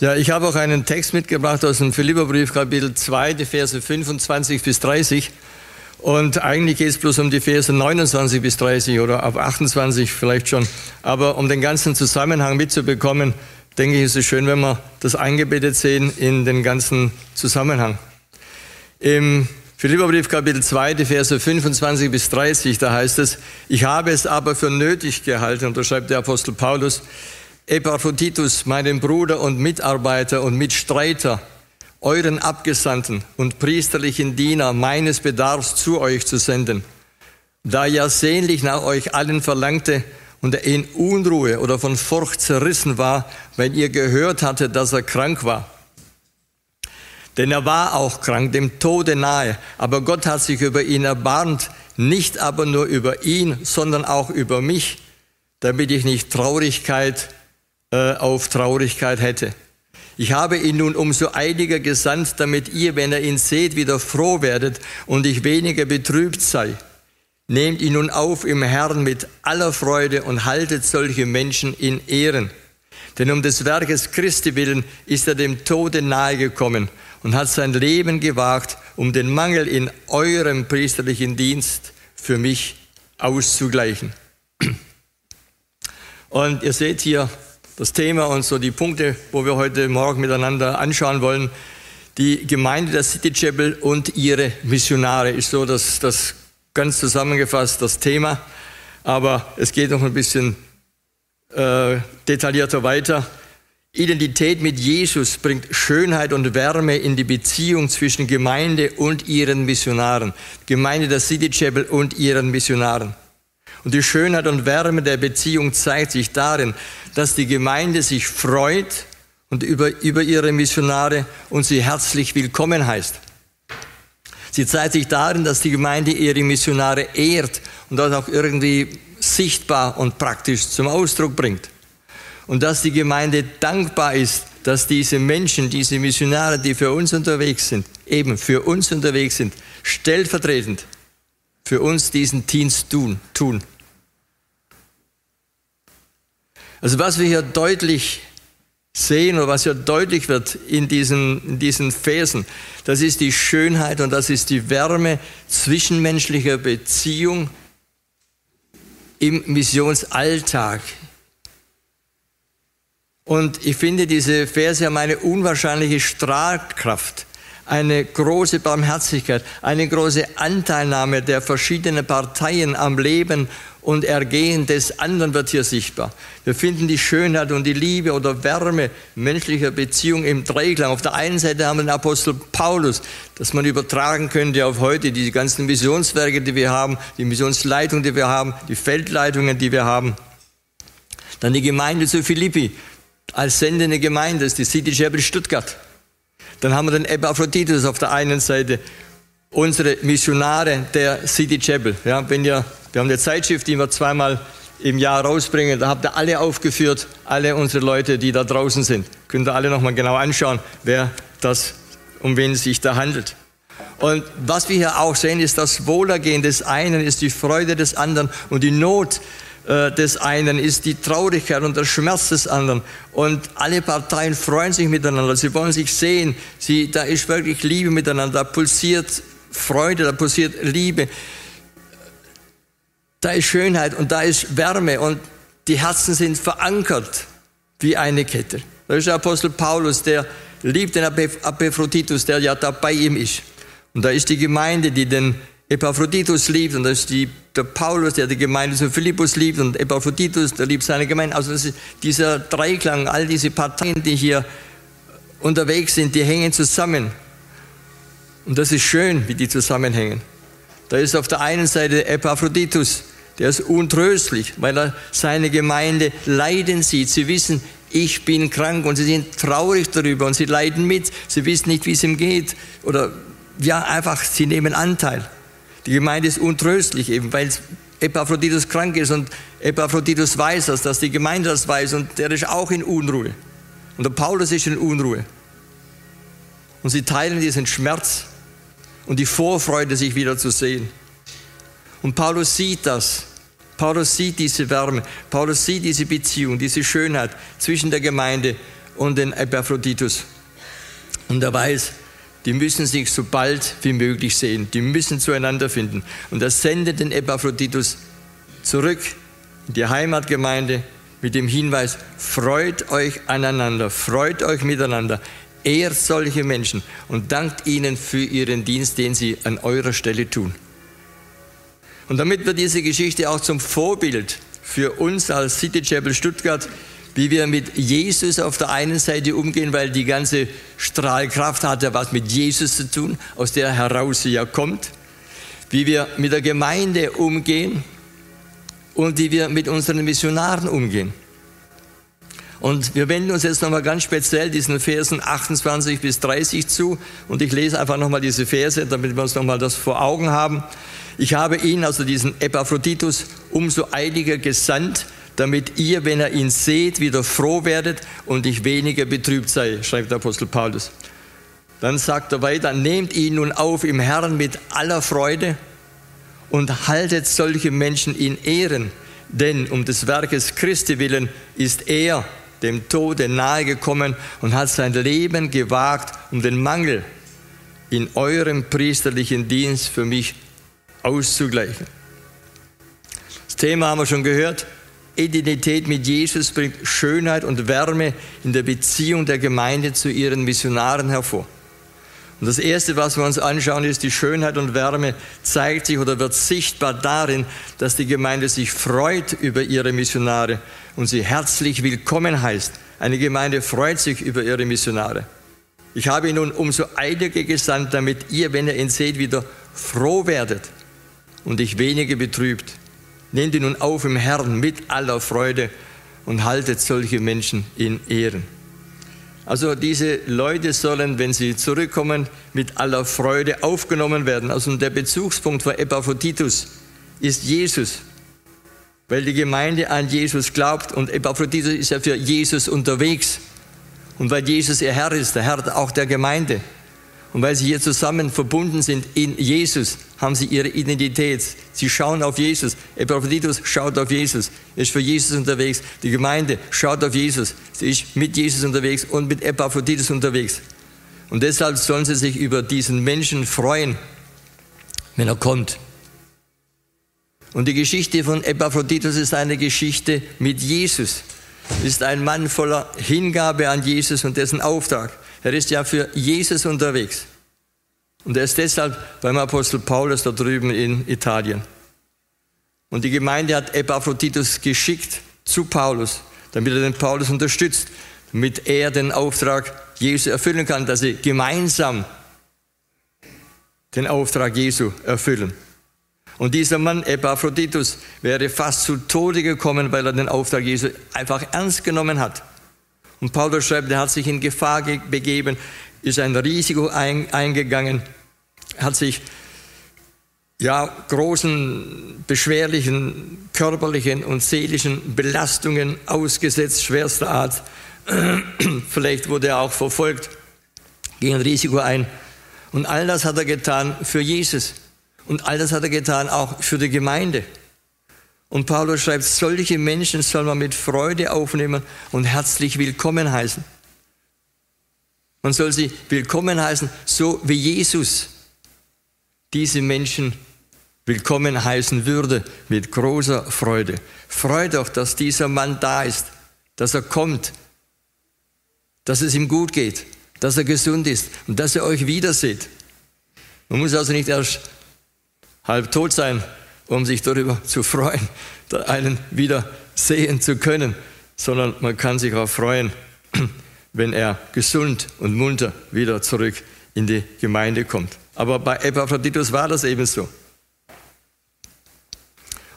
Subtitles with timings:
[0.00, 4.62] Ja, ich habe auch einen Text mitgebracht aus dem Philipperbrief, Kapitel 2, die Verse 25
[4.62, 5.32] bis 30.
[5.98, 10.48] Und eigentlich geht es bloß um die Verse 29 bis 30 oder ab 28 vielleicht
[10.50, 10.68] schon.
[11.02, 13.34] Aber um den ganzen Zusammenhang mitzubekommen,
[13.76, 17.98] denke ich, ist es schön, wenn wir das eingebettet sehen in den ganzen Zusammenhang.
[19.00, 24.28] Im Philipperbrief Kapitel 2, die Verse 25 bis 30, da heißt es, ich habe es
[24.28, 27.02] aber für nötig gehalten, und da schreibt der Apostel Paulus,
[27.68, 31.38] Epaphroditus, meinen Bruder und Mitarbeiter und Mitstreiter,
[32.00, 36.82] euren Abgesandten und priesterlichen Diener meines Bedarfs zu euch zu senden,
[37.64, 40.02] da er sehnlich nach euch allen verlangte
[40.40, 45.02] und er in Unruhe oder von Furcht zerrissen war, wenn ihr gehört hatte, dass er
[45.02, 45.68] krank war.
[47.36, 51.70] Denn er war auch krank, dem Tode nahe, aber Gott hat sich über ihn erbarmt,
[51.98, 55.02] nicht aber nur über ihn, sondern auch über mich,
[55.60, 57.28] damit ich nicht Traurigkeit
[57.90, 59.54] äh, auf Traurigkeit hätte.
[60.16, 64.42] Ich habe ihn nun umso eiliger gesandt, damit ihr, wenn ihr ihn seht, wieder froh
[64.42, 66.74] werdet und ich weniger betrübt sei.
[67.46, 72.50] Nehmt ihn nun auf im Herrn mit aller Freude und haltet solche Menschen in Ehren.
[73.16, 76.88] Denn um des Werkes Christi willen ist er dem Tode nahegekommen
[77.22, 82.76] und hat sein Leben gewagt, um den Mangel in eurem priesterlichen Dienst für mich
[83.18, 84.12] auszugleichen.
[86.28, 87.30] Und ihr seht hier,
[87.78, 91.48] das Thema und so die Punkte, wo wir heute Morgen miteinander anschauen wollen.
[92.18, 96.34] Die Gemeinde der City Chapel und ihre Missionare ist so das, das
[96.74, 98.40] ganz zusammengefasst das Thema.
[99.04, 100.56] Aber es geht noch ein bisschen
[101.54, 103.24] äh, detaillierter weiter.
[103.92, 110.34] Identität mit Jesus bringt Schönheit und Wärme in die Beziehung zwischen Gemeinde und ihren Missionaren.
[110.66, 113.14] Gemeinde der City Chapel und ihren Missionaren.
[113.84, 116.74] Und die Schönheit und Wärme der Beziehung zeigt sich darin,
[117.14, 119.06] dass die Gemeinde sich freut
[119.50, 123.14] und über, über ihre Missionare und sie herzlich willkommen heißt.
[124.50, 129.98] Sie zeigt sich darin, dass die Gemeinde ihre Missionare ehrt und das auch irgendwie sichtbar
[129.98, 131.68] und praktisch zum Ausdruck bringt.
[132.46, 137.68] Und dass die Gemeinde dankbar ist, dass diese Menschen, diese Missionare, die für uns unterwegs
[137.68, 140.84] sind, eben für uns unterwegs sind, stellvertretend
[141.68, 143.20] für uns diesen Dienst tun.
[143.34, 143.62] tun.
[146.80, 148.22] Also was wir hier deutlich
[148.94, 152.46] sehen oder was hier deutlich wird in diesen, in diesen Versen,
[152.84, 157.50] das ist die Schönheit und das ist die Wärme zwischenmenschlicher Beziehung
[159.18, 160.80] im Missionsalltag.
[163.24, 167.26] Und ich finde, diese Verse haben eine unwahrscheinliche Strahlkraft
[167.68, 173.48] eine große Barmherzigkeit, eine große Anteilnahme der verschiedenen Parteien am Leben
[173.82, 176.12] und Ergehen des anderen wird hier sichtbar.
[176.44, 180.90] Wir finden die Schönheit und die Liebe oder Wärme menschlicher Beziehung im Dreiklang.
[180.90, 183.02] Auf der einen Seite haben wir den Apostel Paulus,
[183.36, 188.14] das man übertragen könnte auf heute, die ganzen Missionswerke, die wir haben, die Missionsleitung, die
[188.14, 190.16] wir haben, die Feldleitungen, die wir haben.
[191.40, 192.72] Dann die Gemeinde zu Philippi
[193.32, 195.76] als sendende Gemeinde, das ist die City Chapel Stuttgart.
[196.60, 198.80] Dann haben wir den Epaphroditus auf der einen Seite,
[199.50, 201.94] unsere Missionare der City Chapel.
[202.04, 204.40] Ja, wenn ihr, wir haben eine Zeitschrift, die wir zweimal
[204.80, 209.06] im Jahr rausbringen, da habt ihr alle aufgeführt, alle unsere Leute, die da draußen sind.
[209.28, 211.10] Könnt ihr alle nochmal genau anschauen, wer
[211.40, 211.74] das,
[212.20, 213.34] um wen es sich da handelt.
[213.98, 217.96] Und was wir hier auch sehen, ist das Wohlergehen des einen, ist die Freude des
[217.96, 219.20] anderen und die Not
[219.68, 222.80] äh, des einen ist die Traurigkeit und der Schmerz des anderen.
[223.12, 227.90] Und alle Parteien freuen sich miteinander, sie wollen sich sehen, sie, da ist wirklich Liebe
[227.90, 231.06] miteinander, da pulsiert Freude, da pulsiert Liebe.
[233.20, 235.20] Da ist Schönheit und da ist Wärme und
[235.66, 237.26] die Herzen sind verankert
[237.80, 238.62] wie eine Kette.
[238.86, 240.24] Da ist der Apostel Paulus, der
[240.62, 243.42] liebt den Epaphroditus, der ja da bei ihm ist.
[243.92, 245.34] Und da ist die Gemeinde, die den
[245.70, 249.78] Epaphroditus liebt und das ist die, der Paulus, der die Gemeinde zu Philippus liebt und
[249.78, 251.36] Epaphroditus, der liebt seine Gemeinde.
[251.36, 251.54] Also
[252.02, 254.46] dieser Dreiklang, all diese Parteien, die hier
[255.40, 257.10] unterwegs sind, die hängen zusammen.
[258.46, 260.22] Und das ist schön, wie die zusammenhängen.
[260.88, 263.04] Da ist auf der einen Seite Epaphroditus,
[263.38, 267.10] der ist untröstlich, weil er seine Gemeinde leiden sieht.
[267.10, 267.60] Sie wissen,
[267.90, 271.12] ich bin krank und sie sind traurig darüber und sie leiden mit.
[271.28, 272.56] Sie wissen nicht, wie es ihm geht.
[272.84, 273.12] Oder
[273.60, 275.28] ja, einfach, sie nehmen Anteil.
[275.88, 277.48] Die Gemeinde ist untröstlich eben, weil
[278.00, 279.30] Epaphroditus krank ist und
[279.60, 283.32] Epaphroditus weiß das, dass die Gemeinde das weiß und der ist auch in Unruhe.
[283.96, 285.24] Und der Paulus ist in Unruhe.
[286.82, 288.26] Und sie teilen diesen Schmerz
[289.06, 290.90] und die Vorfreude, sich wieder zu sehen.
[292.02, 293.24] Und Paulus sieht das.
[293.78, 295.02] Paulus sieht diese Wärme.
[295.30, 298.56] Paulus sieht diese Beziehung, diese Schönheit zwischen der Gemeinde
[298.96, 300.24] und den Epaphroditus.
[301.28, 301.92] Und er weiß,
[302.44, 304.68] die müssen sich so bald wie möglich sehen.
[304.72, 306.02] Die müssen zueinander finden.
[306.30, 307.98] Und er sendet den Epaphroditus
[308.62, 309.00] zurück
[309.66, 310.82] in die Heimatgemeinde
[311.20, 315.20] mit dem Hinweis, freut euch aneinander, freut euch miteinander,
[315.64, 320.54] ehrt solche Menschen und dankt ihnen für ihren Dienst, den sie an eurer Stelle tun.
[322.08, 326.68] Und damit wird diese Geschichte auch zum Vorbild für uns als City Chapel Stuttgart,
[327.18, 331.92] wie wir mit Jesus auf der einen Seite umgehen, weil die ganze Strahlkraft hat ja
[331.92, 334.90] was mit Jesus zu tun, aus der heraus sie ja kommt,
[335.70, 337.82] wie wir mit der Gemeinde umgehen
[338.94, 341.12] und wie wir mit unseren Missionaren umgehen.
[342.60, 346.98] Und wir wenden uns jetzt nochmal ganz speziell diesen Versen 28 bis 30 zu.
[347.26, 350.62] Und ich lese einfach nochmal diese Verse, damit wir uns nochmal das vor Augen haben.
[351.18, 355.06] Ich habe ihn, also diesen Epaphroditus, umso eiliger gesandt,
[355.38, 360.10] damit ihr, wenn ihr ihn seht, wieder froh werdet und ich weniger betrübt sei, schreibt
[360.10, 360.90] der Apostel Paulus.
[361.80, 365.56] Dann sagt er weiter, nehmt ihn nun auf im Herrn mit aller Freude
[366.50, 368.90] und haltet solche Menschen in Ehren,
[369.28, 372.24] denn um des Werkes Christi willen ist er
[372.62, 377.04] dem Tode nahegekommen und hat sein Leben gewagt, um den Mangel
[377.90, 380.34] in eurem priesterlichen Dienst für mich
[381.04, 381.86] auszugleichen.
[383.46, 384.66] Das Thema haben wir schon gehört.
[385.18, 391.08] Identität mit Jesus bringt Schönheit und Wärme in der Beziehung der Gemeinde zu ihren Missionaren
[391.08, 391.46] hervor.
[392.40, 396.20] Und das Erste, was wir uns anschauen, ist, die Schönheit und Wärme zeigt sich oder
[396.20, 397.46] wird sichtbar darin,
[397.78, 400.60] dass die Gemeinde sich freut über ihre Missionare
[400.94, 402.74] und sie herzlich willkommen heißt.
[403.00, 405.26] Eine Gemeinde freut sich über ihre Missionare.
[405.94, 409.44] Ich habe ihn nun umso eiliger gesandt, damit ihr, wenn ihr ihn seht, wieder
[409.74, 410.62] froh werdet
[411.44, 412.72] und ich weniger betrübt.
[413.32, 415.70] Nehmt ihn nun auf im Herrn mit aller Freude
[416.24, 418.42] und haltet solche Menschen in Ehren.
[419.48, 424.50] Also diese Leute sollen, wenn sie zurückkommen, mit aller Freude aufgenommen werden.
[424.50, 426.68] Also der Bezugspunkt für Epaphroditus
[427.20, 428.00] ist Jesus,
[429.08, 433.40] weil die Gemeinde an Jesus glaubt und Epaphroditus ist ja für Jesus unterwegs.
[434.18, 436.60] Und weil Jesus ihr Herr ist, der Herr auch der Gemeinde.
[437.32, 441.44] Und weil sie hier zusammen verbunden sind in Jesus, haben sie ihre Identität.
[441.72, 442.76] Sie schauen auf Jesus.
[442.96, 445.82] Epaphroditus schaut auf Jesus, ist für Jesus unterwegs.
[446.02, 447.54] Die Gemeinde schaut auf Jesus.
[447.72, 450.62] Sie ist mit Jesus unterwegs und mit Epaphroditus unterwegs.
[451.30, 453.98] Und deshalb sollen sie sich über diesen Menschen freuen,
[455.16, 455.78] wenn er kommt.
[457.52, 461.22] Und die Geschichte von Epaphroditus ist eine Geschichte mit Jesus.
[461.84, 465.12] Ist ein Mann voller Hingabe an Jesus und dessen Auftrag.
[465.42, 467.26] Er ist ja für Jesus unterwegs.
[468.24, 471.62] Und er ist deshalb beim Apostel Paulus da drüben in Italien.
[472.90, 476.20] Und die Gemeinde hat Epaphroditus geschickt zu Paulus,
[476.52, 477.88] damit er den Paulus unterstützt,
[478.32, 482.04] damit er den Auftrag Jesu erfüllen kann, dass sie gemeinsam
[483.94, 485.52] den Auftrag Jesu erfüllen.
[486.38, 491.44] Und dieser Mann, Epaphroditus, wäre fast zu Tode gekommen, weil er den Auftrag Jesu einfach
[491.52, 492.42] ernst genommen hat.
[493.20, 495.56] Und Paulus schreibt, er hat sich in Gefahr begeben,
[496.02, 498.02] ist ein Risiko eingegangen,
[498.78, 499.20] hat sich
[500.60, 507.62] ja, großen, beschwerlichen körperlichen und seelischen Belastungen ausgesetzt, schwerster Art.
[508.88, 510.30] Vielleicht wurde er auch verfolgt,
[511.20, 512.06] ging ein Risiko ein.
[512.72, 514.74] Und all das hat er getan für Jesus.
[515.28, 517.44] Und all das hat er getan auch für die Gemeinde.
[518.48, 521.82] Und Paulus schreibt, solche Menschen soll man mit Freude aufnehmen
[522.12, 523.62] und herzlich willkommen heißen.
[525.42, 528.30] Man soll sie willkommen heißen, so wie Jesus
[529.52, 530.32] diese Menschen
[531.04, 533.96] willkommen heißen würde, mit großer Freude.
[534.28, 536.24] Freut doch, dass dieser Mann da ist,
[536.76, 537.52] dass er kommt,
[539.04, 540.06] dass es ihm gut geht,
[540.40, 542.68] dass er gesund ist und dass er euch wiederseht.
[543.68, 544.60] Man muss also nicht erst
[545.68, 546.42] halb tot sein,
[546.86, 548.28] um sich darüber zu freuen,
[548.86, 550.94] einen wieder sehen zu können,
[551.36, 552.90] sondern man kann sich auch freuen,
[553.92, 556.54] wenn er gesund und munter wieder zurück
[556.94, 558.18] in die Gemeinde kommt.
[558.34, 560.28] Aber bei Epaphroditus war das eben so.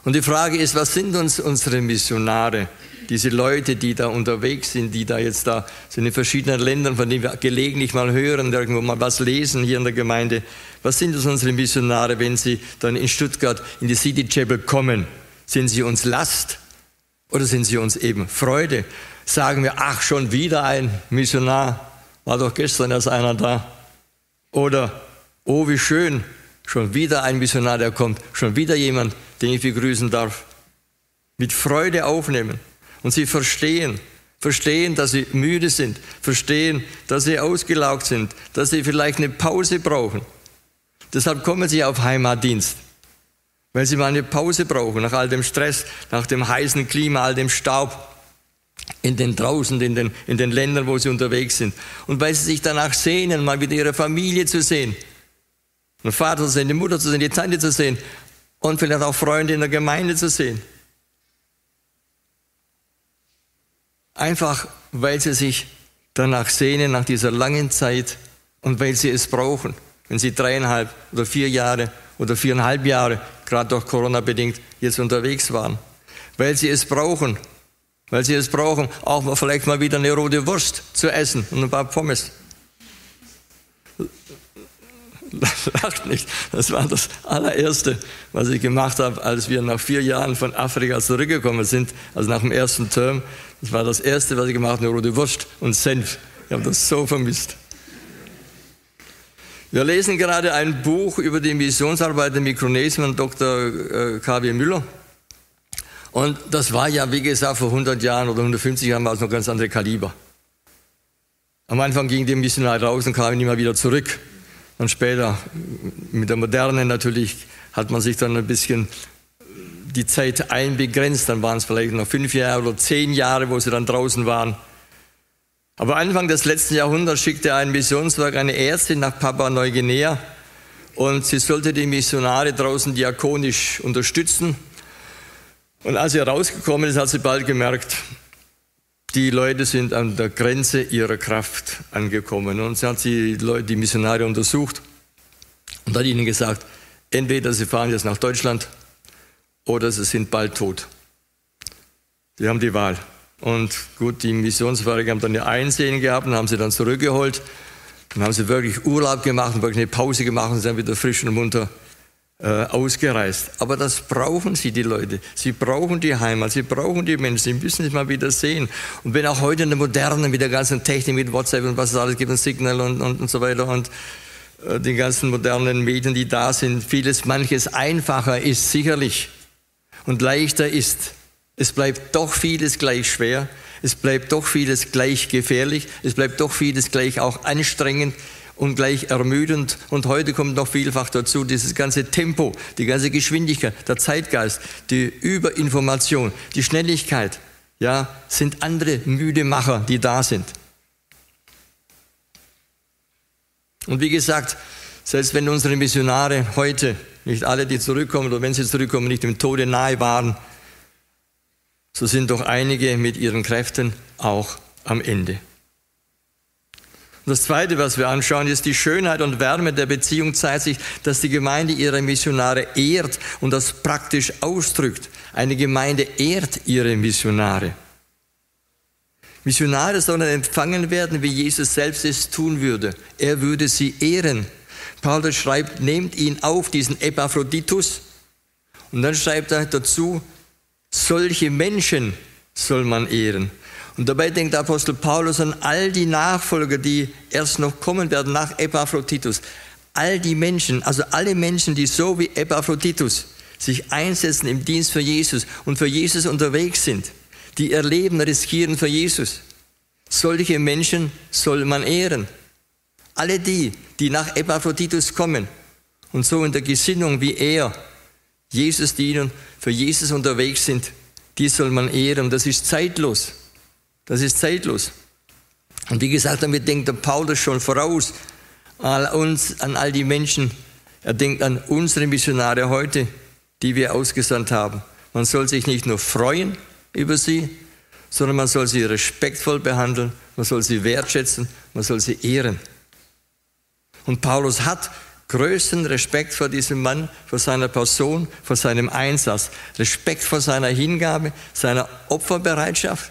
[0.04, 2.68] Und die Frage ist, was sind uns unsere Missionare?
[3.08, 7.08] Diese Leute, die da unterwegs sind, die da jetzt da sind in verschiedenen Ländern, von
[7.08, 10.42] denen wir gelegentlich mal hören, irgendwo mal was lesen hier in der Gemeinde.
[10.82, 15.06] Was sind das unsere Missionare, wenn sie dann in Stuttgart in die City Chapel kommen?
[15.46, 16.58] Sind sie uns Last
[17.30, 18.84] oder sind sie uns eben Freude?
[19.24, 21.92] Sagen wir, ach, schon wieder ein Missionar,
[22.24, 23.70] war doch gestern erst einer da.
[24.52, 25.02] Oder,
[25.44, 26.24] oh, wie schön,
[26.66, 30.44] schon wieder ein Missionar, der kommt, schon wieder jemand, den ich begrüßen darf.
[31.38, 32.60] Mit Freude aufnehmen
[33.02, 34.00] und sie verstehen,
[34.38, 39.78] verstehen, dass sie müde sind, verstehen, dass sie ausgelaugt sind, dass sie vielleicht eine Pause
[39.78, 40.22] brauchen.
[41.12, 42.76] Deshalb kommen sie auf Heimatdienst,
[43.72, 47.34] weil sie mal eine Pause brauchen nach all dem Stress, nach dem heißen Klima, all
[47.34, 48.08] dem Staub
[49.02, 51.74] in den draußen, in den, in den Ländern, wo sie unterwegs sind.
[52.06, 54.96] Und weil sie sich danach sehnen, mal wieder ihre Familie zu sehen,
[56.02, 57.98] den Vater zu sehen, die Mutter zu sehen, die Tante zu sehen
[58.58, 60.60] und vielleicht auch Freunde in der Gemeinde zu sehen.
[64.14, 65.66] Einfach weil sie sich
[66.14, 68.18] danach sehnen, nach dieser langen Zeit
[68.60, 69.74] und weil sie es brauchen.
[70.08, 75.52] Wenn sie dreieinhalb oder vier Jahre oder viereinhalb Jahre, gerade durch Corona bedingt, jetzt unterwegs
[75.52, 75.78] waren.
[76.36, 77.38] Weil sie es brauchen.
[78.10, 81.62] Weil sie es brauchen, auch mal vielleicht mal wieder eine rote Wurst zu essen und
[81.62, 82.30] ein paar Pommes.
[85.82, 86.28] Lacht nicht.
[86.52, 87.98] Das war das allererste,
[88.32, 92.40] was ich gemacht habe, als wir nach vier Jahren von Afrika zurückgekommen sind, also nach
[92.40, 93.22] dem ersten Term.
[93.60, 96.18] Das war das erste, was ich gemacht habe, eine rote Wurst und Senf.
[96.46, 97.56] Ich habe das so vermisst.
[99.70, 103.68] Wir lesen gerade ein Buch über die Missionsarbeit in Mikronesien von Dr.
[103.68, 104.52] Äh, K.W.
[104.52, 104.82] Müller.
[106.10, 109.30] Und das war ja, wie gesagt, vor 100 Jahren oder 150 Jahren war es noch
[109.30, 110.12] ganz andere Kaliber.
[111.68, 114.18] Am Anfang gingen die Missionare raus und kamen immer wieder zurück.
[114.78, 115.38] Und später,
[116.10, 118.88] mit der Moderne natürlich, hat man sich dann ein bisschen
[119.94, 121.28] die Zeit einbegrenzt.
[121.28, 124.56] Dann waren es vielleicht noch fünf Jahre oder zehn Jahre, wo sie dann draußen waren.
[125.76, 130.18] Aber Anfang des letzten Jahrhunderts schickte ein Missionswerk eine Ärztin nach Papua-Neuguinea
[130.94, 134.54] und sie sollte die Missionare draußen diakonisch unterstützen.
[135.82, 137.96] Und als sie rausgekommen ist, hat sie bald gemerkt,
[139.14, 142.60] die Leute sind an der Grenze ihrer Kraft angekommen.
[142.60, 144.82] Und sie hat die, Leute, die Missionare untersucht
[145.84, 146.64] und hat ihnen gesagt,
[147.10, 148.68] entweder sie fahren jetzt nach Deutschland
[149.66, 150.88] oder sie sind bald tot.
[152.38, 152.98] Sie haben die Wahl.
[153.40, 157.42] Und gut, die Missionsfahrer haben dann ihr Einsehen gehabt und haben sie dann zurückgeholt.
[158.10, 161.34] Dann haben sie wirklich Urlaub gemacht, wirklich eine Pause gemacht und sind wieder frisch und
[161.34, 161.68] munter
[162.48, 163.50] ausgereist.
[163.60, 165.20] Aber das brauchen sie, die Leute.
[165.34, 168.68] Sie brauchen die Heimat, sie brauchen die Menschen, sie müssen sich mal wieder sehen.
[169.04, 171.92] Und wenn auch heute in der Modernen mit der ganzen Technik, mit WhatsApp und was
[171.92, 173.90] es alles gibt, und Signal und, und, und so weiter und
[174.66, 179.28] äh, den ganzen modernen Medien, die da sind, vieles, manches einfacher ist, sicherlich,
[180.06, 181.12] und leichter ist.
[181.56, 183.48] Es bleibt doch vieles gleich schwer,
[183.82, 188.14] es bleibt doch vieles gleich gefährlich, es bleibt doch vieles gleich auch anstrengend,
[188.62, 189.76] und gleich ermüdend.
[189.90, 195.06] Und heute kommt noch vielfach dazu dieses ganze Tempo, die ganze Geschwindigkeit, der Zeitgeist, die
[195.06, 197.40] Überinformation, die Schnelligkeit.
[197.80, 200.44] Ja, sind andere müde Macher, die da sind.
[203.88, 204.56] Und wie gesagt,
[205.02, 209.38] selbst wenn unsere Missionare heute, nicht alle, die zurückkommen, oder wenn sie zurückkommen, nicht dem
[209.38, 210.36] Tode nahe waren,
[211.92, 215.40] so sind doch einige mit ihren Kräften auch am Ende.
[217.24, 220.78] Und das Zweite, was wir anschauen, ist die Schönheit und Wärme der Beziehung zeigt sich,
[221.04, 225.08] dass die Gemeinde ihre Missionare ehrt und das praktisch ausdrückt.
[225.32, 227.74] Eine Gemeinde ehrt ihre Missionare.
[229.44, 232.94] Missionare sollen empfangen werden, wie Jesus selbst es tun würde.
[233.18, 234.46] Er würde sie ehren.
[235.00, 238.02] Paulus schreibt, nehmt ihn auf, diesen Epaphroditus.
[238.90, 240.20] Und dann schreibt er dazu,
[240.90, 242.14] solche Menschen
[242.54, 243.50] soll man ehren.
[243.96, 248.58] Und dabei denkt Apostel Paulus an all die Nachfolger, die erst noch kommen werden nach
[248.58, 249.42] Epaphroditus.
[249.92, 253.26] All die Menschen, also alle Menschen, die so wie Epaphroditus
[253.58, 257.12] sich einsetzen im Dienst für Jesus und für Jesus unterwegs sind,
[257.58, 259.40] die ihr Leben riskieren für Jesus.
[260.08, 262.26] Solche Menschen soll man ehren.
[263.14, 265.46] Alle die, die nach Epaphroditus kommen
[266.12, 267.72] und so in der Gesinnung wie er
[268.50, 270.90] Jesus dienen, für Jesus unterwegs sind,
[271.38, 272.30] die soll man ehren.
[272.30, 273.32] Das ist zeitlos.
[274.04, 274.92] Das ist zeitlos.
[275.90, 278.14] Und wie gesagt, damit denkt der Paulus schon voraus
[278.78, 280.50] an uns, an all die Menschen.
[281.02, 283.06] Er denkt an unsere Missionare heute,
[283.62, 284.82] die wir ausgesandt haben.
[285.12, 286.56] Man soll sich nicht nur freuen
[286.92, 287.48] über sie,
[288.10, 292.58] sondern man soll sie respektvoll behandeln, man soll sie wertschätzen, man soll sie ehren.
[294.04, 294.90] Und Paulus hat
[295.28, 301.32] größten Respekt vor diesem Mann, vor seiner Person, vor seinem Einsatz, Respekt vor seiner Hingabe,
[301.54, 303.10] seiner Opferbereitschaft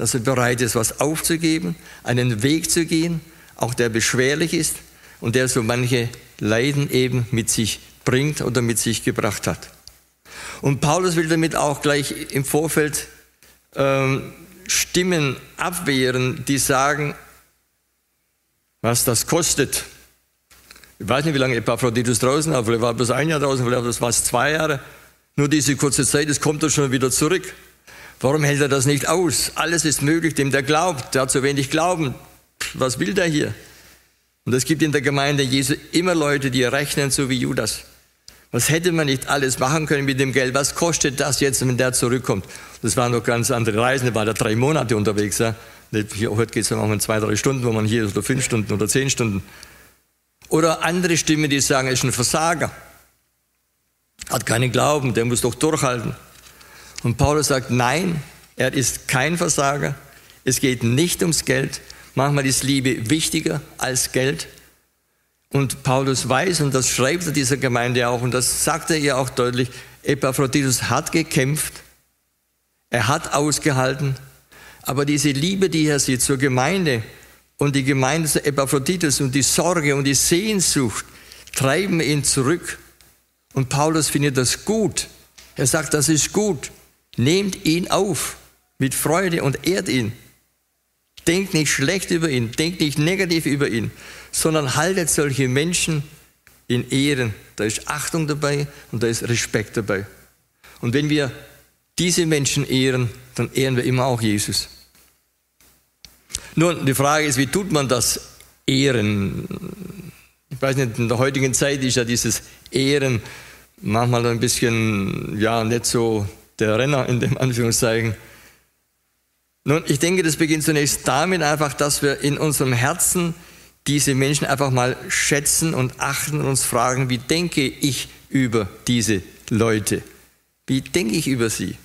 [0.00, 3.20] dass er bereit ist, was aufzugeben, einen Weg zu gehen,
[3.56, 4.76] auch der beschwerlich ist
[5.20, 9.68] und der so manche Leiden eben mit sich bringt oder mit sich gebracht hat.
[10.62, 13.08] Und Paulus will damit auch gleich im Vorfeld
[13.76, 14.32] ähm,
[14.66, 17.14] Stimmen abwehren, die sagen,
[18.80, 19.84] was das kostet.
[20.98, 24.00] Ich weiß nicht, wie lange Epaphroditus draußen war, vielleicht war bloß ein Jahr draußen, vielleicht
[24.00, 24.80] war es zwei Jahre.
[25.36, 27.52] Nur diese kurze Zeit, es kommt er schon wieder zurück.
[28.20, 29.52] Warum hält er das nicht aus?
[29.54, 31.14] Alles ist möglich, dem der glaubt.
[31.14, 32.14] Der hat zu wenig Glauben.
[32.74, 33.54] Was will der hier?
[34.44, 37.84] Und es gibt in der Gemeinde Jesu immer Leute, die rechnen, so wie Judas.
[38.52, 40.54] Was hätte man nicht alles machen können mit dem Geld?
[40.54, 42.44] Was kostet das jetzt, wenn der zurückkommt?
[42.82, 45.38] Das waren noch ganz andere Reisen, da war da drei Monate unterwegs.
[45.38, 45.54] Ja?
[46.14, 48.72] Hier, heute geht es um zwei, drei Stunden, wo man hier ist, oder fünf Stunden
[48.72, 49.42] oder zehn Stunden.
[50.48, 52.70] Oder andere Stimmen, die sagen, er ist ein Versager.
[54.28, 56.14] Hat keinen Glauben, der muss doch durchhalten.
[57.02, 58.22] Und Paulus sagt, nein,
[58.56, 59.94] er ist kein Versager.
[60.44, 61.80] Es geht nicht ums Geld.
[62.14, 64.48] Manchmal ist Liebe wichtiger als Geld.
[65.52, 69.18] Und Paulus weiß, und das schreibt er dieser Gemeinde auch, und das sagt er ihr
[69.18, 69.70] auch deutlich,
[70.02, 71.74] Epaphroditus hat gekämpft,
[72.88, 74.16] er hat ausgehalten,
[74.82, 77.02] aber diese Liebe, die er sieht zur Gemeinde
[77.58, 81.04] und die Gemeinde zu Epaphroditus und die Sorge und die Sehnsucht
[81.54, 82.78] treiben ihn zurück.
[83.52, 85.08] Und Paulus findet das gut.
[85.56, 86.70] Er sagt, das ist gut.
[87.20, 88.38] Nehmt ihn auf
[88.78, 90.14] mit Freude und ehrt ihn.
[91.26, 93.90] Denkt nicht schlecht über ihn, denkt nicht negativ über ihn,
[94.32, 96.02] sondern haltet solche Menschen
[96.66, 97.34] in Ehren.
[97.56, 100.06] Da ist Achtung dabei und da ist Respekt dabei.
[100.80, 101.30] Und wenn wir
[101.98, 104.70] diese Menschen ehren, dann ehren wir immer auch Jesus.
[106.54, 109.46] Nun, die Frage ist, wie tut man das Ehren?
[110.48, 113.20] Ich weiß nicht, in der heutigen Zeit ist ja dieses Ehren
[113.76, 116.26] manchmal ein bisschen, ja, nicht so
[116.60, 118.14] der Renner in dem Anführungszeichen.
[119.64, 123.34] Nun, ich denke, das beginnt zunächst damit einfach, dass wir in unserem Herzen
[123.86, 129.22] diese Menschen einfach mal schätzen und achten und uns fragen, wie denke ich über diese
[129.48, 130.02] Leute?
[130.66, 131.76] Wie denke ich über sie?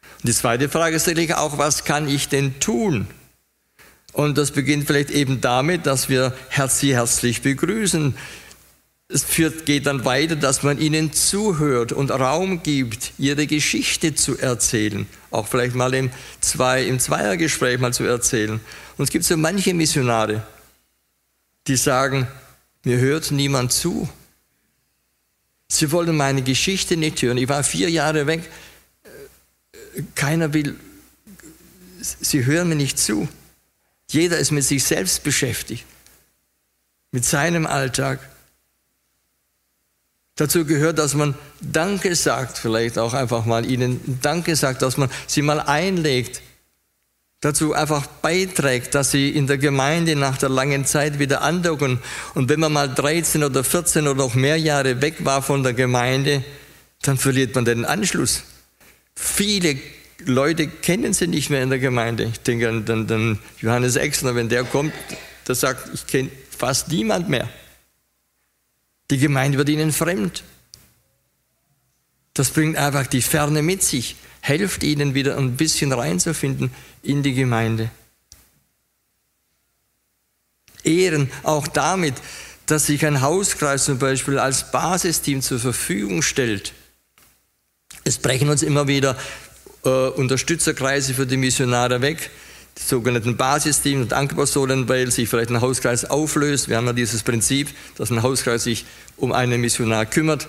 [0.00, 3.06] Und die zweite Frage ist natürlich auch, was kann ich denn tun?
[4.12, 6.32] Und das beginnt vielleicht eben damit, dass wir
[6.68, 8.14] sie herzlich begrüßen,
[9.08, 14.38] es führt, geht dann weiter, dass man ihnen zuhört und Raum gibt, ihre Geschichte zu
[14.38, 15.06] erzählen.
[15.30, 18.60] Auch vielleicht mal im, Zwei, im Zweiergespräch mal zu erzählen.
[18.96, 20.46] Und es gibt so manche Missionare,
[21.66, 22.26] die sagen,
[22.82, 24.08] mir hört niemand zu.
[25.68, 27.38] Sie wollen meine Geschichte nicht hören.
[27.38, 28.50] Ich war vier Jahre weg.
[30.14, 30.76] Keiner will,
[32.00, 33.28] sie hören mir nicht zu.
[34.10, 35.84] Jeder ist mit sich selbst beschäftigt,
[37.10, 38.20] mit seinem Alltag.
[40.36, 45.08] Dazu gehört, dass man Danke sagt, vielleicht auch einfach mal ihnen Danke sagt, dass man
[45.28, 46.42] sie mal einlegt.
[47.40, 52.00] Dazu einfach beiträgt, dass sie in der Gemeinde nach der langen Zeit wieder andocken.
[52.34, 55.74] Und wenn man mal 13 oder 14 oder noch mehr Jahre weg war von der
[55.74, 56.42] Gemeinde,
[57.02, 58.42] dann verliert man den Anschluss.
[59.14, 59.78] Viele
[60.24, 62.24] Leute kennen sie nicht mehr in der Gemeinde.
[62.24, 64.94] Ich denke an den, Johannes Exner, wenn der kommt,
[65.46, 67.48] der sagt, ich kenne fast niemand mehr.
[69.10, 70.44] Die Gemeinde wird ihnen fremd.
[72.32, 76.70] Das bringt einfach die Ferne mit sich, hilft ihnen wieder ein bisschen reinzufinden
[77.02, 77.90] in die Gemeinde.
[80.82, 82.14] Ehren auch damit,
[82.66, 86.72] dass sich ein Hauskreis zum Beispiel als Basisteam zur Verfügung stellt.
[88.04, 89.16] Es brechen uns immer wieder
[89.84, 92.30] äh, Unterstützerkreise für die Missionare weg
[92.76, 96.68] die sogenannten Basisteams und Ankerpersonen, weil sich vielleicht ein Hauskreis auflöst.
[96.68, 98.84] Wir haben ja dieses Prinzip, dass ein Hauskreis sich
[99.16, 100.48] um einen Missionar kümmert.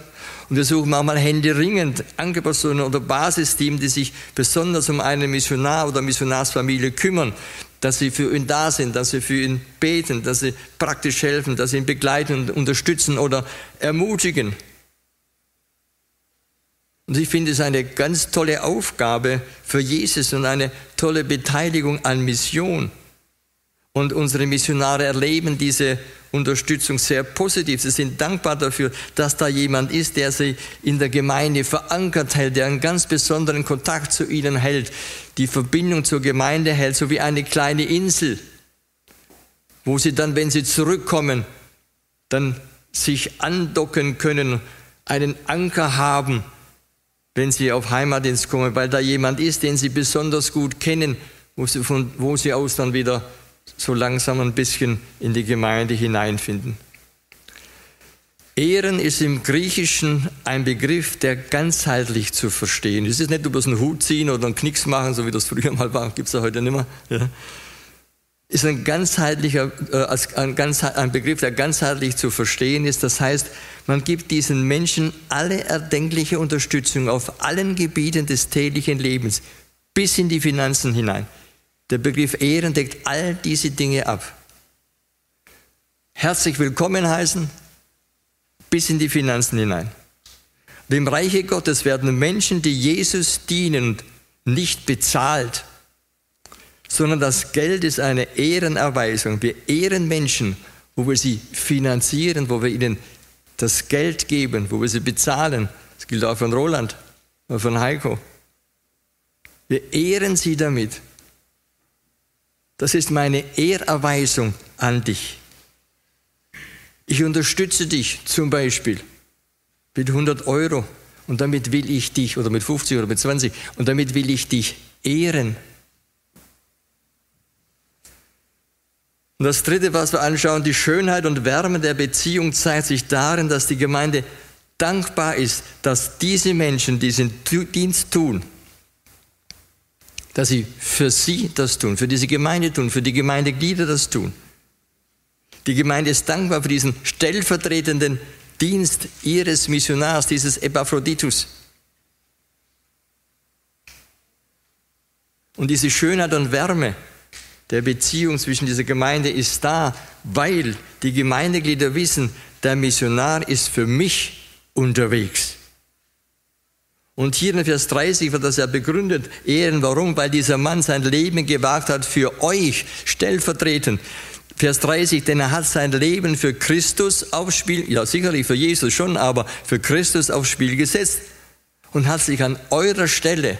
[0.50, 6.02] Und wir suchen manchmal händeringend Ankerpersonen oder Basisteams, die sich besonders um einen Missionar oder
[6.02, 7.34] Missionarsfamilie kümmern,
[7.80, 11.56] dass sie für ihn da sind, dass sie für ihn beten, dass sie praktisch helfen,
[11.56, 13.46] dass sie ihn begleiten und unterstützen oder
[13.80, 14.56] ermutigen.
[17.08, 22.22] Und ich finde es eine ganz tolle Aufgabe für Jesus und eine tolle Beteiligung an
[22.22, 22.92] Mission.
[23.94, 26.00] Und unsere Missionare erleben diese
[26.32, 27.82] Unterstützung sehr positiv.
[27.82, 32.58] Sie sind dankbar dafür, dass da jemand ist, der sie in der Gemeinde verankert hält,
[32.58, 34.92] der einen ganz besonderen Kontakt zu ihnen hält,
[35.38, 38.40] die Verbindung zur Gemeinde hält, so wie eine kleine Insel,
[39.86, 41.46] wo sie dann, wenn sie zurückkommen,
[42.30, 42.60] dann
[42.92, 44.60] sich andocken können,
[45.06, 46.44] einen Anker haben
[47.36, 51.18] wenn sie auf Heimatdienst kommen, weil da jemand ist, den sie besonders gut kennen,
[51.56, 53.24] wo sie, von wo sie aus dann wieder
[53.78, 56.78] so langsam ein bisschen in die Gemeinde hineinfinden.
[58.56, 63.16] Ehren ist im Griechischen ein Begriff, der ganzheitlich zu verstehen ist.
[63.16, 65.74] Es ist nicht bloß einen Hut ziehen oder einen Knicks machen, so wie das früher
[65.74, 66.88] mal war, gibt es ja heute nicht mehr.
[67.10, 67.30] Ja
[68.48, 73.04] ist ein ganzheitlicher, äh, ein, Begriff, der ganzheitlich zu verstehen ist.
[73.04, 73.48] Das heißt,
[73.88, 79.42] man gibt diesen Menschen alle erdenkliche Unterstützung auf allen Gebieten des täglichen Lebens,
[79.94, 81.26] bis in die Finanzen hinein.
[81.90, 84.24] Der Begriff Ehren deckt all diese Dinge ab.
[86.14, 87.50] Herzlich willkommen heißen,
[88.70, 89.92] bis in die Finanzen hinein.
[90.90, 93.98] Im Reiche Gottes werden Menschen, die Jesus dienen
[94.46, 95.66] nicht bezahlt,
[96.96, 99.42] sondern das Geld ist eine Ehrenerweisung.
[99.42, 100.58] Wir ehren Menschen,
[100.96, 102.98] wo wir sie finanzieren, wo wir ihnen
[103.58, 105.70] das Geld geben, wo wir sie bezahlen.
[105.98, 106.96] Das gilt auch von Roland
[107.50, 108.18] von Heiko.
[109.68, 111.02] Wir ehren sie damit.
[112.78, 115.40] Das ist meine Ehrerweisung an dich.
[117.06, 119.00] Ich unterstütze dich zum Beispiel
[119.96, 120.84] mit 100 Euro
[121.28, 124.48] und damit will ich dich, oder mit 50 oder mit 20, und damit will ich
[124.48, 125.56] dich ehren.
[129.38, 133.50] Und das Dritte, was wir anschauen, die Schönheit und Wärme der Beziehung zeigt sich darin,
[133.50, 134.24] dass die Gemeinde
[134.78, 137.34] dankbar ist, dass diese Menschen diesen
[137.74, 138.44] Dienst tun,
[140.34, 144.34] dass sie für sie das tun, für diese Gemeinde tun, für die Gemeindeglieder das tun.
[145.68, 148.20] Die Gemeinde ist dankbar für diesen stellvertretenden
[148.62, 151.48] Dienst ihres Missionars, dieses Epaphroditus.
[155.58, 156.96] Und diese Schönheit und Wärme
[157.72, 162.30] der Beziehung zwischen dieser Gemeinde ist da, weil die Gemeindeglieder wissen,
[162.64, 165.56] der Missionar ist für mich unterwegs.
[167.16, 169.30] Und hier in Vers 30 wird das ja begründet.
[169.46, 170.18] Ehren, warum?
[170.18, 174.02] Weil dieser Mann sein Leben gewagt hat für euch stellvertretend.
[174.58, 178.94] Vers 30, denn er hat sein Leben für Christus aufs Spiel, ja sicherlich für Jesus
[178.94, 181.22] schon, aber für Christus aufs Spiel gesetzt
[181.92, 183.58] und hat sich an eurer Stelle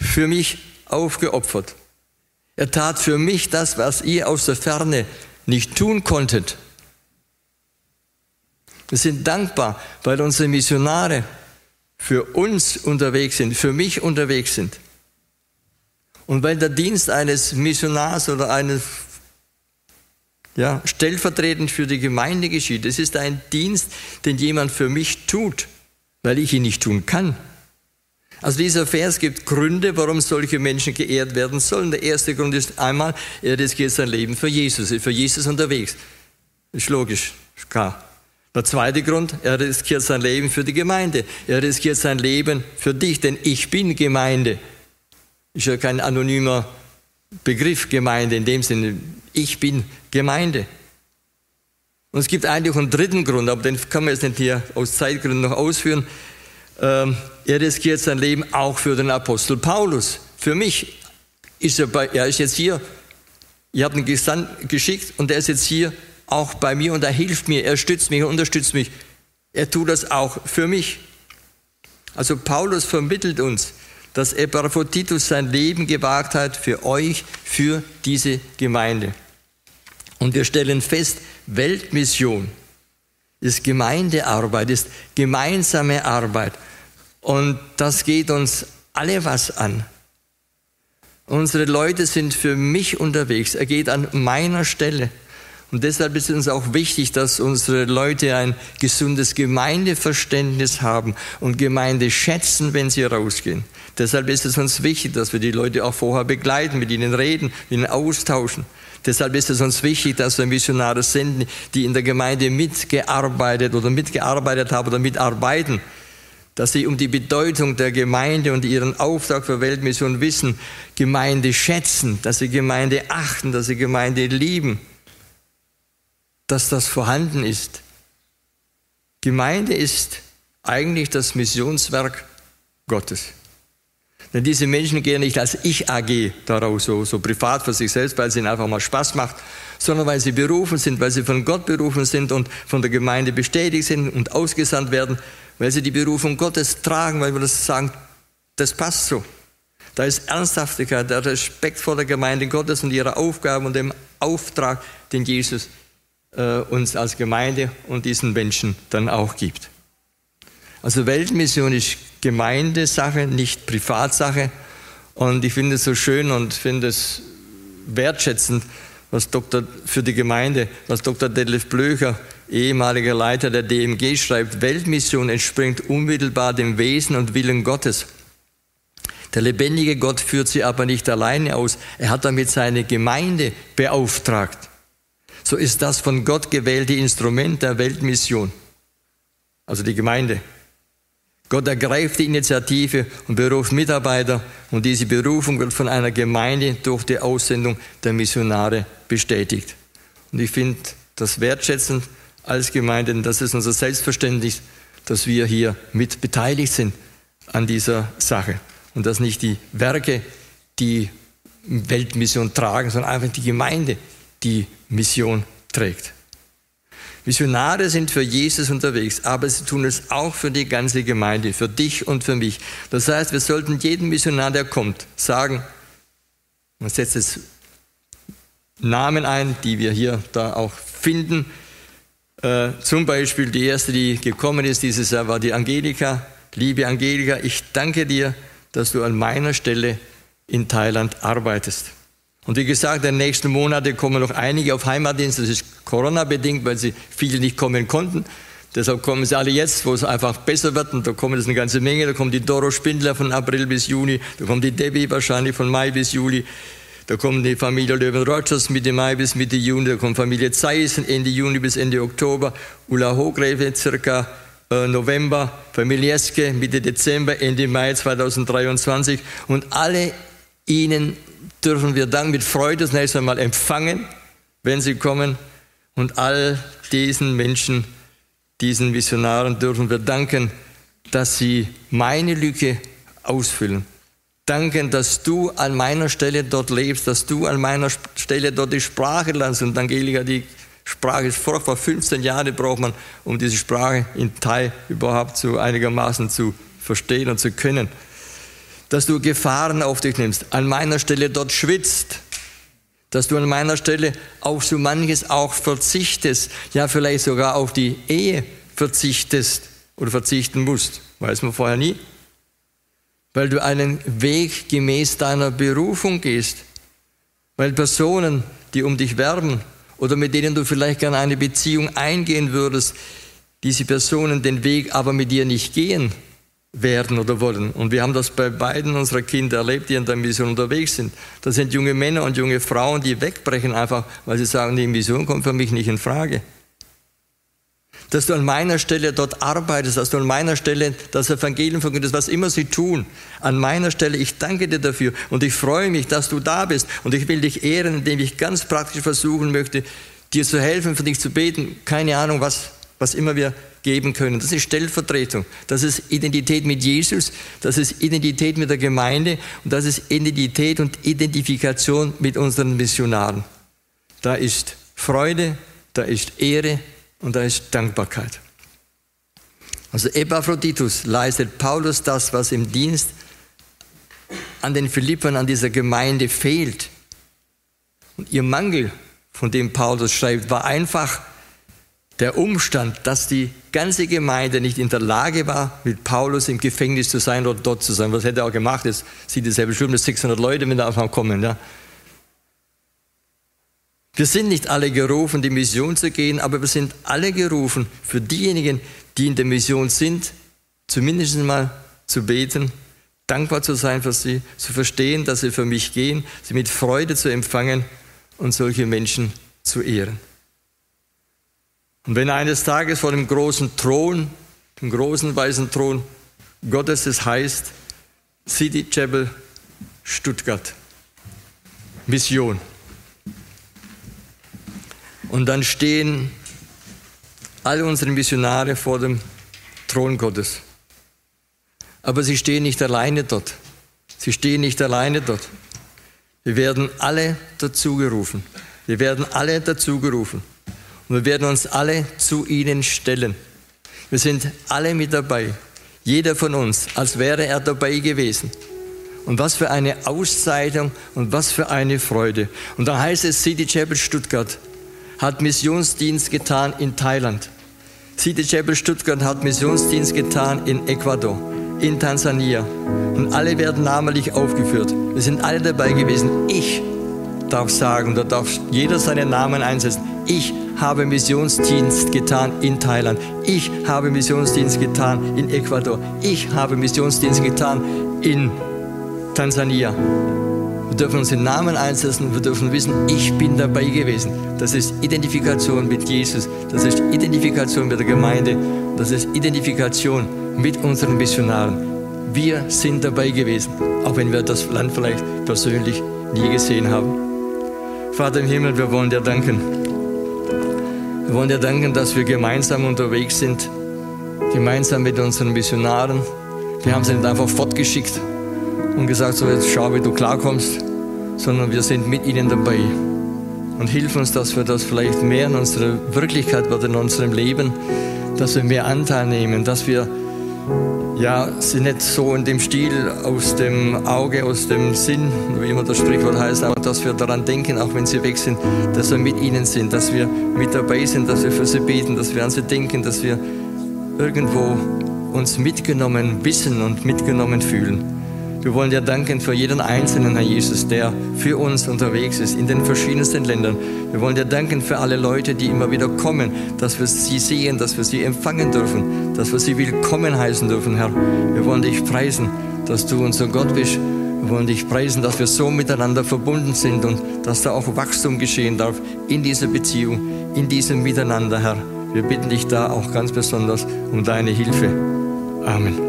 [0.00, 1.74] für mich aufgeopfert.
[2.58, 5.06] Er tat für mich das, was ihr aus der Ferne
[5.46, 6.58] nicht tun konntet.
[8.88, 11.22] Wir sind dankbar, weil unsere Missionare
[11.98, 14.80] für uns unterwegs sind, für mich unterwegs sind.
[16.26, 18.82] Und weil der Dienst eines Missionars oder eines
[20.56, 22.84] ja, stellvertretend für die Gemeinde geschieht.
[22.86, 23.92] Es ist ein Dienst,
[24.24, 25.68] den jemand für mich tut,
[26.24, 27.36] weil ich ihn nicht tun kann.
[28.40, 31.90] Also dieser Vers gibt Gründe, warum solche Menschen geehrt werden sollen.
[31.90, 35.96] Der erste Grund ist einmal, er riskiert sein Leben für Jesus, ist für Jesus unterwegs.
[36.72, 38.04] Ist logisch, ist klar.
[38.54, 41.24] Der zweite Grund, er riskiert sein Leben für die Gemeinde.
[41.46, 44.58] Er riskiert sein Leben für dich, denn ich bin Gemeinde.
[45.54, 46.68] Ist ja kein anonymer
[47.44, 48.96] Begriff Gemeinde in dem Sinne.
[49.32, 50.66] Ich bin Gemeinde.
[52.10, 54.96] Und es gibt eigentlich einen dritten Grund, aber den kann man jetzt nicht hier aus
[54.96, 56.06] Zeitgründen noch ausführen.
[56.80, 60.20] Ähm, er riskiert sein Leben auch für den Apostel Paulus.
[60.36, 60.98] Für mich
[61.58, 62.80] ist er, bei, er ist jetzt hier.
[63.72, 65.92] Ihr habt ihn geschickt und er ist jetzt hier
[66.26, 68.90] auch bei mir und er hilft mir, er stützt mich, er unterstützt mich.
[69.52, 71.00] Er tut das auch für mich.
[72.14, 73.72] Also Paulus vermittelt uns,
[74.14, 79.14] dass Epaphroditus sein Leben gewagt hat für euch, für diese Gemeinde.
[80.18, 82.48] Und wir stellen fest, Weltmission
[83.40, 86.52] ist Gemeindearbeit, ist gemeinsame Arbeit.
[87.28, 88.64] Und das geht uns
[88.94, 89.84] alle was an.
[91.26, 93.54] Unsere Leute sind für mich unterwegs.
[93.54, 95.10] Er geht an meiner Stelle.
[95.70, 101.58] Und deshalb ist es uns auch wichtig, dass unsere Leute ein gesundes Gemeindeverständnis haben und
[101.58, 103.64] Gemeinde schätzen, wenn sie rausgehen.
[103.98, 107.52] Deshalb ist es uns wichtig, dass wir die Leute auch vorher begleiten, mit ihnen reden,
[107.68, 108.64] mit ihnen austauschen.
[109.04, 113.90] Deshalb ist es uns wichtig, dass wir Missionare senden, die in der Gemeinde mitgearbeitet oder
[113.90, 115.82] mitgearbeitet haben oder mitarbeiten,
[116.58, 120.58] dass sie um die Bedeutung der Gemeinde und ihren Auftrag für Weltmission wissen,
[120.96, 124.80] Gemeinde schätzen, dass sie Gemeinde achten, dass sie Gemeinde lieben,
[126.48, 127.82] dass das vorhanden ist.
[129.20, 130.18] Gemeinde ist
[130.64, 132.24] eigentlich das Missionswerk
[132.88, 133.26] Gottes.
[134.34, 138.30] Denn diese Menschen gehen nicht als Ich-AG daraus, so, so privat für sich selbst, weil
[138.30, 139.36] es ihnen einfach mal Spaß macht,
[139.78, 143.30] sondern weil sie berufen sind, weil sie von Gott berufen sind und von der Gemeinde
[143.30, 145.18] bestätigt sind und ausgesandt werden,
[145.58, 147.92] weil sie die Berufung Gottes tragen, weil wir das sagen,
[148.56, 149.24] das passt so.
[149.94, 154.82] Da ist Ernsthaftigkeit, der Respekt vor der Gemeinde Gottes und ihrer Aufgaben und dem Auftrag,
[155.12, 155.68] den Jesus
[156.36, 159.70] äh, uns als Gemeinde und diesen Menschen dann auch gibt.
[160.82, 164.50] Also Weltmission ist Gemeindesache, nicht Privatsache.
[165.14, 167.22] Und ich finde es so schön und finde es
[167.86, 168.62] wertschätzend,
[169.10, 169.62] was Dr.
[169.86, 171.28] für die Gemeinde, was Dr.
[171.28, 172.18] Detlef Blöcher,
[172.48, 174.60] ehemaliger Leiter der DMG, schreibt.
[174.60, 178.06] Weltmission entspringt unmittelbar dem Wesen und Willen Gottes.
[179.34, 181.78] Der lebendige Gott führt sie aber nicht alleine aus.
[181.98, 184.68] Er hat damit seine Gemeinde beauftragt.
[185.44, 188.52] So ist das von Gott gewählte Instrument der Weltmission,
[189.66, 190.40] also die Gemeinde.
[191.48, 197.04] Gott ergreift die Initiative und beruft Mitarbeiter und diese Berufung wird von einer Gemeinde durch
[197.04, 199.74] die Aussendung der Missionare bestätigt.
[200.30, 200.78] Und ich finde
[201.16, 202.04] das wertschätzend
[202.42, 204.60] als Gemeinde, denn das ist unser Selbstverständnis,
[205.06, 206.92] dass wir hier mit beteiligt sind
[207.46, 208.60] an dieser Sache.
[208.94, 210.22] und dass nicht die Werke
[210.80, 211.08] die
[211.62, 213.96] Weltmission tragen, sondern einfach die Gemeinde
[214.42, 216.14] die Mission trägt.
[217.28, 221.68] Missionare sind für Jesus unterwegs, aber sie tun es auch für die ganze Gemeinde, für
[221.68, 222.58] dich und für mich.
[222.88, 225.62] Das heißt, wir sollten jedem Missionar, der kommt, sagen,
[226.78, 227.40] man setzt jetzt
[228.80, 231.44] Namen ein, die wir hier da auch finden.
[232.40, 236.26] Äh, zum Beispiel die erste, die gekommen ist dieses Jahr, war die Angelika.
[236.54, 238.34] Liebe Angelika, ich danke dir,
[238.72, 239.98] dass du an meiner Stelle
[240.46, 241.90] in Thailand arbeitest.
[242.48, 245.38] Und wie gesagt, in den nächsten Monaten kommen noch einige auf Heimatdienst.
[245.38, 248.24] Das ist Corona-bedingt, weil sie viele nicht kommen konnten.
[248.74, 250.94] Deshalb kommen sie alle jetzt, wo es einfach besser wird.
[250.94, 252.06] Und da kommen es eine ganze Menge.
[252.06, 254.18] Da kommt die Doro Spindler von April bis Juni.
[254.38, 256.42] Da kommt die Debbie wahrscheinlich von Mai bis Juli.
[257.06, 259.90] Da kommt die Familie Löwen Rogers Mitte Mai bis Mitte Juni.
[259.90, 262.54] Da kommt Familie Zeiss Ende Juni bis Ende Oktober.
[262.88, 264.26] Ulla Hogrefe circa
[264.70, 265.52] äh, November.
[265.74, 269.20] Familie Eske Mitte Dezember, Ende Mai 2023.
[269.48, 270.12] Und alle
[270.64, 271.14] ihnen
[271.64, 274.06] dürfen wir dann mit Freude das nächste Mal empfangen,
[274.62, 275.38] wenn sie kommen.
[275.94, 277.84] Und all diesen Menschen,
[278.60, 280.50] diesen Missionaren dürfen wir danken,
[281.10, 282.80] dass sie meine Lücke
[283.22, 283.84] ausfüllen
[284.48, 288.80] danken, dass du an meiner Stelle dort lebst, dass du an meiner Stelle dort die
[288.80, 289.62] Sprache lernst.
[289.62, 290.44] Und Angelika, die
[290.84, 292.94] Sprache ist vor, vor 15 Jahren braucht man,
[293.24, 297.88] um diese Sprache in Thai überhaupt so einigermaßen zu verstehen und zu können.
[298.88, 302.20] Dass du Gefahren auf dich nimmst, an meiner Stelle dort schwitzt,
[303.10, 307.96] dass du an meiner Stelle auf so manches auch verzichtest, ja vielleicht sogar auf die
[308.08, 309.62] Ehe verzichtest
[309.96, 311.00] oder verzichten musst.
[311.18, 311.96] Weiß man vorher nie.
[313.34, 316.58] Weil du einen Weg gemäß deiner Berufung gehst,
[317.56, 318.42] weil Personen,
[318.74, 319.60] die um dich werben
[319.98, 322.94] oder mit denen du vielleicht gerne eine Beziehung eingehen würdest,
[323.62, 326.12] diese Personen den Weg aber mit dir nicht gehen
[326.72, 327.70] werden oder wollen.
[327.70, 331.12] Und wir haben das bei beiden unserer Kinder erlebt, die in der Mission unterwegs sind.
[331.40, 335.26] Das sind junge Männer und junge Frauen, die wegbrechen einfach, weil sie sagen, die Mission
[335.26, 336.42] kommt für mich nicht in Frage
[338.10, 342.14] dass du an meiner Stelle dort arbeitest, dass du an meiner Stelle das Evangelium verkündest,
[342.14, 343.06] was immer sie tun.
[343.40, 346.88] An meiner Stelle, ich danke dir dafür und ich freue mich, dass du da bist
[347.04, 349.84] und ich will dich ehren, indem ich ganz praktisch versuchen möchte,
[350.32, 351.76] dir zu helfen, für dich zu beten.
[351.84, 353.52] Keine Ahnung, was, was immer wir
[353.88, 354.38] geben können.
[354.38, 355.46] Das ist Stellvertretung.
[355.66, 357.32] Das ist Identität mit Jesus.
[357.62, 363.44] Das ist Identität mit der Gemeinde und das ist Identität und Identifikation mit unseren Missionaren.
[364.20, 365.56] Da ist Freude,
[365.94, 366.80] da ist Ehre,
[367.20, 368.40] und da ist Dankbarkeit.
[369.90, 373.08] Also Epaphroditus leistet Paulus das, was im Dienst
[374.60, 376.90] an den Philippern, an dieser Gemeinde fehlt.
[378.16, 378.92] Und ihr Mangel,
[379.32, 381.22] von dem Paulus schreibt, war einfach
[382.18, 387.10] der Umstand, dass die ganze Gemeinde nicht in der Lage war, mit Paulus im Gefängnis
[387.10, 388.12] zu sein oder dort zu sein.
[388.12, 388.84] Was hätte er auch gemacht?
[388.84, 391.42] Jetzt sieht es ja bestimmt 600 Leute, wenn da auf kommen.
[391.42, 391.56] Ja?
[394.14, 398.20] Wir sind nicht alle gerufen, die Mission zu gehen, aber wir sind alle gerufen, für
[398.20, 398.80] diejenigen,
[399.16, 400.32] die in der Mission sind,
[400.88, 401.70] zumindest mal
[402.06, 402.72] zu beten,
[403.28, 407.14] dankbar zu sein für sie, zu verstehen, dass sie für mich gehen, sie mit Freude
[407.14, 407.84] zu empfangen
[408.38, 410.18] und solche Menschen zu ehren.
[412.08, 414.30] Und wenn eines Tages vor dem großen Thron,
[414.80, 416.02] dem großen weißen Thron
[416.70, 417.70] Gottes es heißt,
[418.48, 419.28] City Chapel
[420.04, 420.72] Stuttgart,
[422.06, 422.58] Mission.
[425.28, 426.30] Und dann stehen
[427.62, 429.20] alle unsere Missionare vor dem
[429.86, 430.62] Thron Gottes.
[432.00, 433.52] Aber sie stehen nicht alleine dort.
[434.16, 435.46] Sie stehen nicht alleine dort.
[436.42, 438.42] Wir werden alle dazugerufen.
[438.86, 440.42] Wir werden alle dazugerufen.
[441.08, 443.34] Und wir werden uns alle zu ihnen stellen.
[444.10, 445.54] Wir sind alle mit dabei.
[446.04, 448.50] Jeder von uns, als wäre er dabei gewesen.
[449.26, 452.48] Und was für eine Auszeichnung und was für eine Freude.
[452.78, 454.58] Und da heißt es City Chapel Stuttgart,
[455.18, 457.50] hat Missionsdienst getan in Thailand.
[458.16, 461.38] City Chapel Stuttgart hat Missionsdienst getan in Ecuador,
[461.80, 462.60] in Tansania.
[463.14, 464.94] Und alle werden namentlich aufgeführt.
[465.12, 466.48] Wir sind alle dabei gewesen.
[466.48, 466.80] Ich
[467.50, 470.02] darf sagen, da darf jeder seinen Namen einsetzen.
[470.26, 473.18] Ich habe Missionsdienst getan in Thailand.
[473.44, 475.98] Ich habe Missionsdienst getan in Ecuador.
[476.22, 477.82] Ich habe Missionsdienst getan
[478.22, 478.50] in
[479.34, 479.92] Tansania.
[480.88, 484.32] Wir dürfen uns den Namen einsetzen, wir dürfen wissen, ich bin dabei gewesen.
[484.58, 488.56] Das ist Identifikation mit Jesus, das ist Identifikation mit der Gemeinde,
[488.96, 491.76] das ist Identifikation mit unseren Missionaren.
[492.32, 493.70] Wir sind dabei gewesen,
[494.04, 496.02] auch wenn wir das Land vielleicht persönlich
[496.34, 497.08] nie gesehen haben.
[498.12, 499.87] Vater im Himmel, wir wollen dir danken.
[501.28, 503.68] Wir wollen dir danken, dass wir gemeinsam unterwegs sind,
[504.54, 506.22] gemeinsam mit unseren Missionaren.
[506.82, 508.18] Wir haben sie nicht einfach fortgeschickt,
[508.96, 510.80] und gesagt, so jetzt schau, wie du klarkommst,
[511.36, 512.78] sondern wir sind mit ihnen dabei.
[513.78, 517.74] Und hilf uns, dass wir das vielleicht mehr in unserer Wirklichkeit wird, in unserem Leben,
[518.38, 520.08] dass wir mehr Anteil nehmen, dass wir
[521.20, 525.82] ja, sie nicht so in dem Stil aus dem Auge, aus dem Sinn, wie immer
[525.82, 528.58] das Sprichwort heißt, aber dass wir daran denken, auch wenn sie weg sind,
[528.94, 532.16] dass wir mit ihnen sind, dass wir mit dabei sind, dass wir für sie beten,
[532.16, 533.38] dass wir an sie denken, dass wir
[534.18, 534.76] irgendwo
[535.32, 538.17] uns mitgenommen wissen und mitgenommen fühlen.
[538.68, 542.66] Wir wollen dir danken für jeden Einzelnen, Herr Jesus, der für uns unterwegs ist in
[542.66, 543.78] den verschiedensten Ländern.
[544.12, 547.78] Wir wollen dir danken für alle Leute, die immer wieder kommen, dass wir sie sehen,
[547.78, 551.10] dass wir sie empfangen dürfen, dass wir sie willkommen heißen dürfen, Herr.
[551.54, 552.50] Wir wollen dich preisen,
[552.84, 553.94] dass du unser Gott bist.
[553.94, 558.38] Wir wollen dich preisen, dass wir so miteinander verbunden sind und dass da auch Wachstum
[558.38, 560.20] geschehen darf in dieser Beziehung,
[560.54, 561.78] in diesem Miteinander, Herr.
[562.12, 564.90] Wir bitten dich da auch ganz besonders um deine Hilfe.
[565.64, 566.07] Amen.